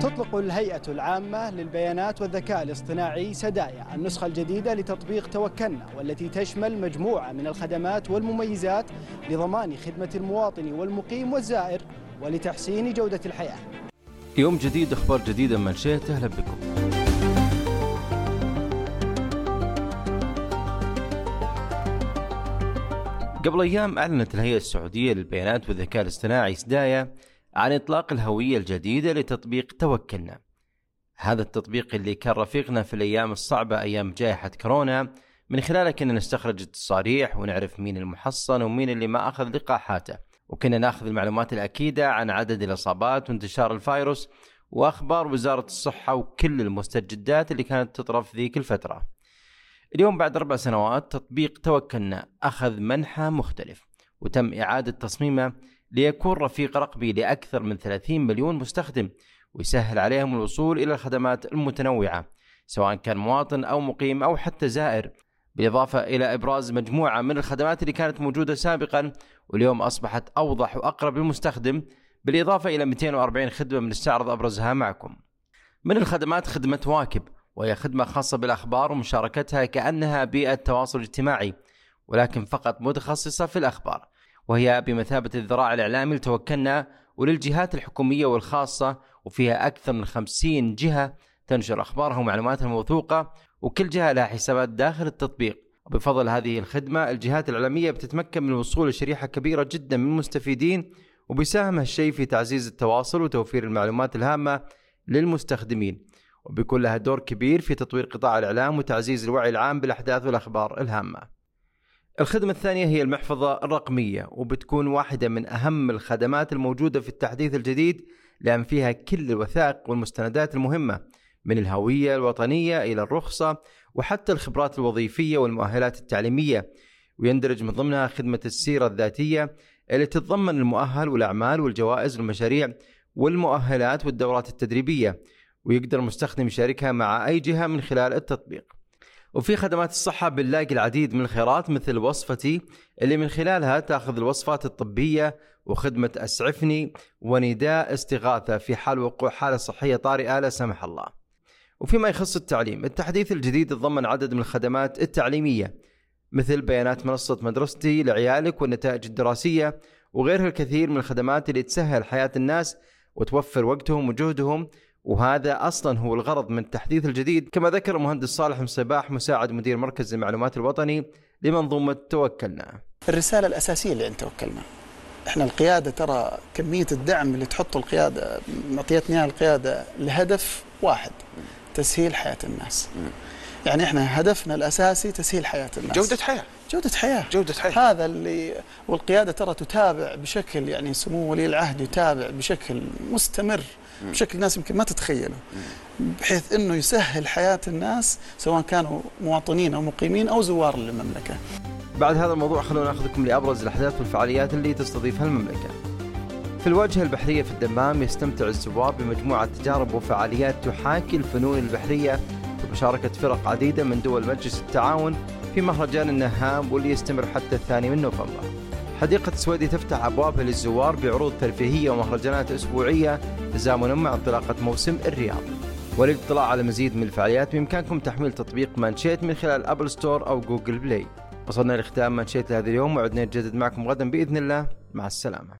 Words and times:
تطلق 0.00 0.34
الهيئة 0.34 0.82
العامة 0.88 1.50
للبيانات 1.50 2.22
والذكاء 2.22 2.62
الاصطناعي 2.62 3.34
سدايا 3.34 3.94
النسخة 3.94 4.26
الجديدة 4.26 4.74
لتطبيق 4.74 5.26
توكلنا 5.26 5.86
والتي 5.96 6.28
تشمل 6.28 6.80
مجموعة 6.80 7.32
من 7.32 7.46
الخدمات 7.46 8.10
والمميزات 8.10 8.84
لضمان 9.30 9.76
خدمة 9.76 10.10
المواطن 10.14 10.72
والمقيم 10.72 11.32
والزائر 11.32 11.80
ولتحسين 12.22 12.92
جودة 12.92 13.20
الحياة. 13.26 13.58
يوم 14.38 14.56
جديد 14.56 14.92
أخبار 14.92 15.20
جديدة 15.26 15.58
من 15.58 15.74
شئت 15.74 16.10
أهلا 16.10 16.26
بكم. 16.26 16.58
قبل 23.44 23.60
أيام 23.60 23.98
أعلنت 23.98 24.34
الهيئة 24.34 24.56
السعودية 24.56 25.12
للبيانات 25.12 25.68
والذكاء 25.68 26.02
الاصطناعي 26.02 26.54
سدايا 26.54 27.14
عن 27.54 27.72
إطلاق 27.72 28.12
الهوية 28.12 28.58
الجديدة 28.58 29.12
لتطبيق 29.12 29.72
توكلنا. 29.78 30.40
هذا 31.16 31.42
التطبيق 31.42 31.94
اللي 31.94 32.14
كان 32.14 32.32
رفيقنا 32.32 32.82
في 32.82 32.94
الأيام 32.94 33.32
الصعبة 33.32 33.80
أيام 33.80 34.12
جائحة 34.12 34.48
كورونا 34.48 35.14
من 35.50 35.60
خلاله 35.60 35.90
كنا 35.90 36.12
نستخرج 36.12 36.60
التصاريح 36.62 37.36
ونعرف 37.36 37.80
مين 37.80 37.96
المحصن 37.96 38.62
ومين 38.62 38.90
اللي 38.90 39.06
ما 39.06 39.28
أخذ 39.28 39.56
لقاحاته. 39.56 40.18
وكنا 40.48 40.78
نأخذ 40.78 41.06
المعلومات 41.06 41.52
الأكيدة 41.52 42.10
عن 42.12 42.30
عدد 42.30 42.62
الإصابات 42.62 43.30
وانتشار 43.30 43.72
الفيروس 43.72 44.28
وأخبار 44.70 45.26
وزارة 45.26 45.64
الصحة 45.64 46.14
وكل 46.14 46.60
المستجدات 46.60 47.52
اللي 47.52 47.62
كانت 47.62 47.96
تطرف 47.96 48.36
ذيك 48.36 48.56
الفترة. 48.56 49.08
اليوم 49.94 50.18
بعد 50.18 50.36
أربع 50.36 50.56
سنوات 50.56 51.12
تطبيق 51.12 51.58
توكلنا 51.58 52.28
أخذ 52.42 52.80
منحى 52.80 53.30
مختلف 53.30 53.86
وتم 54.20 54.54
إعادة 54.54 54.92
تصميمه 54.92 55.52
ليكون 55.90 56.36
رفيق 56.36 56.76
رقمي 56.76 57.12
لأكثر 57.12 57.62
من 57.62 57.76
30 57.76 58.20
مليون 58.26 58.54
مستخدم 58.54 59.10
ويسهل 59.54 59.98
عليهم 59.98 60.34
الوصول 60.34 60.78
إلى 60.78 60.94
الخدمات 60.94 61.52
المتنوعة 61.52 62.24
سواء 62.66 62.94
كان 62.94 63.16
مواطن 63.16 63.64
أو 63.64 63.80
مقيم 63.80 64.22
أو 64.22 64.36
حتى 64.36 64.68
زائر. 64.68 65.10
بالإضافة 65.54 65.98
إلى 66.00 66.34
إبراز 66.34 66.72
مجموعة 66.72 67.22
من 67.22 67.38
الخدمات 67.38 67.82
اللي 67.82 67.92
كانت 67.92 68.20
موجودة 68.20 68.54
سابقا 68.54 69.12
واليوم 69.48 69.82
أصبحت 69.82 70.28
أوضح 70.36 70.76
وأقرب 70.76 71.16
للمستخدم. 71.16 71.82
بالإضافة 72.24 72.70
إلى 72.70 72.84
240 72.84 73.50
خدمة 73.50 73.80
بنستعرض 73.80 74.30
أبرزها 74.30 74.74
معكم. 74.74 75.16
من 75.84 75.96
الخدمات 75.96 76.46
خدمة 76.46 76.80
واكب 76.86 77.22
وهي 77.56 77.74
خدمة 77.74 78.04
خاصة 78.04 78.36
بالأخبار 78.36 78.92
ومشاركتها 78.92 79.64
كأنها 79.64 80.24
بيئة 80.24 80.54
تواصل 80.54 81.00
اجتماعي 81.00 81.54
ولكن 82.08 82.44
فقط 82.44 82.80
متخصصة 82.80 83.46
في 83.46 83.58
الأخبار. 83.58 84.07
وهي 84.48 84.82
بمثابة 84.86 85.30
الذراع 85.34 85.74
الإعلامي 85.74 86.16
لتوكلنا 86.16 86.86
وللجهات 87.16 87.74
الحكومية 87.74 88.26
والخاصة 88.26 88.98
وفيها 89.24 89.66
أكثر 89.66 89.92
من 89.92 90.04
50 90.04 90.74
جهة 90.74 91.16
تنشر 91.46 91.80
أخبارها 91.80 92.16
ومعلوماتها 92.18 92.64
الموثوقة 92.64 93.32
وكل 93.62 93.88
جهة 93.88 94.12
لها 94.12 94.24
حسابات 94.24 94.68
داخل 94.68 95.06
التطبيق 95.06 95.58
وبفضل 95.86 96.28
هذه 96.28 96.58
الخدمة 96.58 97.10
الجهات 97.10 97.48
الإعلامية 97.48 97.90
بتتمكن 97.90 98.42
من 98.42 98.48
الوصول 98.48 98.88
لشريحة 98.88 99.26
كبيرة 99.26 99.68
جدا 99.72 99.96
من 99.96 100.06
المستفيدين 100.06 100.92
وبيساهم 101.28 101.78
هالشيء 101.78 102.12
في 102.12 102.26
تعزيز 102.26 102.66
التواصل 102.66 103.22
وتوفير 103.22 103.64
المعلومات 103.64 104.16
الهامة 104.16 104.60
للمستخدمين 105.08 106.06
وبيكون 106.44 106.82
لها 106.82 106.96
دور 106.96 107.20
كبير 107.20 107.60
في 107.60 107.74
تطوير 107.74 108.04
قطاع 108.06 108.38
الإعلام 108.38 108.78
وتعزيز 108.78 109.24
الوعي 109.24 109.48
العام 109.48 109.80
بالأحداث 109.80 110.26
والأخبار 110.26 110.80
الهامة. 110.80 111.37
الخدمة 112.20 112.50
الثانية 112.50 112.86
هي 112.86 113.02
المحفظة 113.02 113.60
الرقمية 113.62 114.28
وبتكون 114.30 114.86
واحدة 114.86 115.28
من 115.28 115.46
أهم 115.46 115.90
الخدمات 115.90 116.52
الموجودة 116.52 117.00
في 117.00 117.08
التحديث 117.08 117.54
الجديد 117.54 118.06
لأن 118.40 118.64
فيها 118.64 118.92
كل 118.92 119.30
الوثائق 119.30 119.90
والمستندات 119.90 120.54
المهمة 120.54 121.00
من 121.44 121.58
الهوية 121.58 122.16
الوطنية 122.16 122.82
إلى 122.82 123.02
الرخصة 123.02 123.56
وحتى 123.94 124.32
الخبرات 124.32 124.78
الوظيفية 124.78 125.38
والمؤهلات 125.38 125.98
التعليمية. 125.98 126.72
ويندرج 127.18 127.62
من 127.62 127.70
ضمنها 127.70 128.06
خدمة 128.06 128.40
السيرة 128.44 128.86
الذاتية 128.86 129.56
اللي 129.90 130.06
تتضمن 130.06 130.58
المؤهل 130.58 131.08
والأعمال 131.08 131.60
والجوائز 131.60 132.16
والمشاريع 132.16 132.68
والمؤهلات 133.14 134.06
والدورات 134.06 134.48
التدريبية 134.48 135.22
ويقدر 135.64 135.98
المستخدم 135.98 136.46
يشاركها 136.46 136.92
مع 136.92 137.26
أي 137.26 137.40
جهة 137.40 137.66
من 137.66 137.80
خلال 137.80 138.12
التطبيق. 138.12 138.77
وفي 139.38 139.56
خدمات 139.56 139.90
الصحة 139.90 140.28
بنلاقي 140.28 140.74
العديد 140.74 141.14
من 141.14 141.20
الخيارات 141.20 141.70
مثل 141.70 141.98
وصفتي 141.98 142.60
اللي 143.02 143.16
من 143.16 143.28
خلالها 143.28 143.80
تأخذ 143.80 144.16
الوصفات 144.16 144.64
الطبية 144.64 145.36
وخدمة 145.66 146.10
أسعفني 146.16 146.92
ونداء 147.20 147.94
استغاثة 147.94 148.58
في 148.58 148.76
حال 148.76 148.98
وقوع 148.98 149.30
حالة 149.30 149.56
صحية 149.56 149.96
طارئة 149.96 150.38
لا 150.38 150.48
سمح 150.48 150.84
الله. 150.84 151.06
وفيما 151.80 152.08
يخص 152.08 152.36
التعليم، 152.36 152.84
التحديث 152.84 153.32
الجديد 153.32 153.70
تضمن 153.70 154.06
عدد 154.06 154.34
من 154.34 154.40
الخدمات 154.40 155.02
التعليمية 155.02 155.74
مثل 156.32 156.60
بيانات 156.60 157.06
منصة 157.06 157.38
مدرستي 157.42 158.02
لعيالك 158.02 158.62
والنتائج 158.62 159.06
الدراسية 159.06 159.80
وغيرها 160.12 160.46
الكثير 160.46 160.90
من 160.90 160.96
الخدمات 160.96 161.48
اللي 161.48 161.62
تسهل 161.62 162.04
حياة 162.04 162.30
الناس 162.36 162.76
وتوفر 163.14 163.64
وقتهم 163.64 164.08
وجهدهم 164.08 164.68
وهذا 165.04 165.68
أصلا 165.68 165.98
هو 165.98 166.14
الغرض 166.14 166.50
من 166.50 166.58
التحديث 166.58 167.04
الجديد 167.04 167.48
كما 167.52 167.70
ذكر 167.70 167.96
المهندس 167.96 168.28
صالح 168.28 168.60
مصباح 168.60 169.10
مساعد 169.10 169.52
مدير 169.52 169.76
مركز 169.76 170.14
المعلومات 170.14 170.56
الوطني 170.56 171.04
لمنظومة 171.42 171.96
توكلنا. 172.10 172.80
الرسالة 173.08 173.46
الأساسية 173.46 173.92
اللي 173.92 174.04
عند 174.04 174.16
توكلنا 174.16 174.62
إحنا 175.26 175.44
القيادة 175.44 175.90
ترى 175.90 176.38
كمية 176.54 176.86
الدعم 176.92 177.34
اللي 177.34 177.46
تحطه 177.46 177.78
القيادة 177.78 178.40
معطيتنا 178.70 179.24
القيادة 179.24 179.84
لهدف 179.98 180.64
واحد 180.82 181.10
تسهيل 181.74 182.14
حياة 182.14 182.38
الناس. 182.44 182.88
يعني 183.66 183.84
إحنا 183.84 184.20
هدفنا 184.20 184.54
الأساسي 184.54 185.12
تسهيل 185.12 185.46
حياة 185.46 185.70
الناس. 185.76 185.96
جودة 185.96 186.16
حياة. 186.22 186.42
جودة 186.72 186.90
حياة 186.94 187.24
جودة 187.32 187.54
حياة 187.54 187.90
هذا 187.90 188.04
اللي 188.04 188.54
والقيادة 188.88 189.32
ترى 189.32 189.54
تتابع 189.54 190.14
بشكل 190.14 190.68
يعني 190.68 190.94
سمو 190.94 191.30
ولي 191.30 191.46
العهد 191.46 191.80
يتابع 191.80 192.30
بشكل 192.30 192.82
مستمر 193.12 193.60
بشكل 194.04 194.34
الناس 194.34 194.56
يمكن 194.56 194.76
ما 194.76 194.84
تتخيله 194.84 195.34
بحيث 196.20 196.52
إنه 196.52 196.74
يسهل 196.74 197.28
حياة 197.28 197.60
الناس 197.68 198.18
سواء 198.38 198.62
كانوا 198.62 199.00
مواطنين 199.20 199.74
أو 199.74 199.82
مقيمين 199.82 200.28
أو 200.28 200.42
زوار 200.42 200.76
للمملكة. 200.76 201.36
بعد 201.98 202.16
هذا 202.16 202.32
الموضوع 202.32 202.62
خلونا 202.62 202.92
ناخذكم 202.92 203.26
لأبرز 203.26 203.62
الأحداث 203.62 203.94
والفعاليات 203.98 204.54
اللي 204.54 204.74
تستضيفها 204.74 205.26
المملكة. 205.26 205.68
في 206.60 206.66
الواجهة 206.66 207.02
البحرية 207.02 207.42
في 207.42 207.50
الدمام 207.50 208.02
يستمتع 208.02 208.46
الزوار 208.46 208.90
بمجموعة 208.90 209.48
تجارب 209.58 209.94
وفعاليات 209.94 210.54
تحاكي 210.64 211.16
الفنون 211.16 211.58
البحرية 211.58 212.20
بمشاركه 212.78 213.08
فرق 213.08 213.48
عديدة 213.48 213.84
من 213.84 214.02
دول 214.02 214.26
مجلس 214.26 214.60
التعاون 214.60 215.16
في 215.54 215.60
مهرجان 215.60 216.08
النهام 216.08 216.72
واللي 216.72 216.90
يستمر 216.90 217.26
حتى 217.26 217.52
الثاني 217.56 217.90
من 217.90 218.02
نوفمبر. 218.02 218.44
حديقة 219.00 219.32
السويدي 219.32 219.66
تفتح 219.66 220.04
أبوابها 220.04 220.44
للزوار 220.44 220.96
بعروض 220.96 221.32
ترفيهية 221.40 221.90
ومهرجانات 221.90 222.50
أسبوعية 222.50 223.20
تزامنا 223.54 223.94
مع 223.94 224.14
انطلاقة 224.14 224.54
موسم 224.62 224.98
الرياض. 225.06 225.42
وللاطلاع 225.96 226.44
على 226.44 226.62
مزيد 226.62 226.96
من 226.96 227.02
الفعاليات 227.02 227.52
بإمكانكم 227.52 227.98
تحميل 227.98 228.32
تطبيق 228.32 228.68
مانشيت 228.76 229.22
من 229.22 229.34
خلال 229.34 229.66
أبل 229.66 229.90
ستور 229.90 230.26
أو 230.26 230.40
جوجل 230.40 230.78
بلاي. 230.78 231.06
وصلنا 231.48 231.72
لختام 231.72 232.16
مانشيت 232.16 232.50
لهذا 232.50 232.70
اليوم 232.70 232.96
وعدنا 232.96 233.24
نجدد 233.24 233.54
معكم 233.54 233.88
غدا 233.88 234.10
بإذن 234.10 234.36
الله. 234.36 234.66
مع 234.94 235.06
السلامة. 235.06 235.54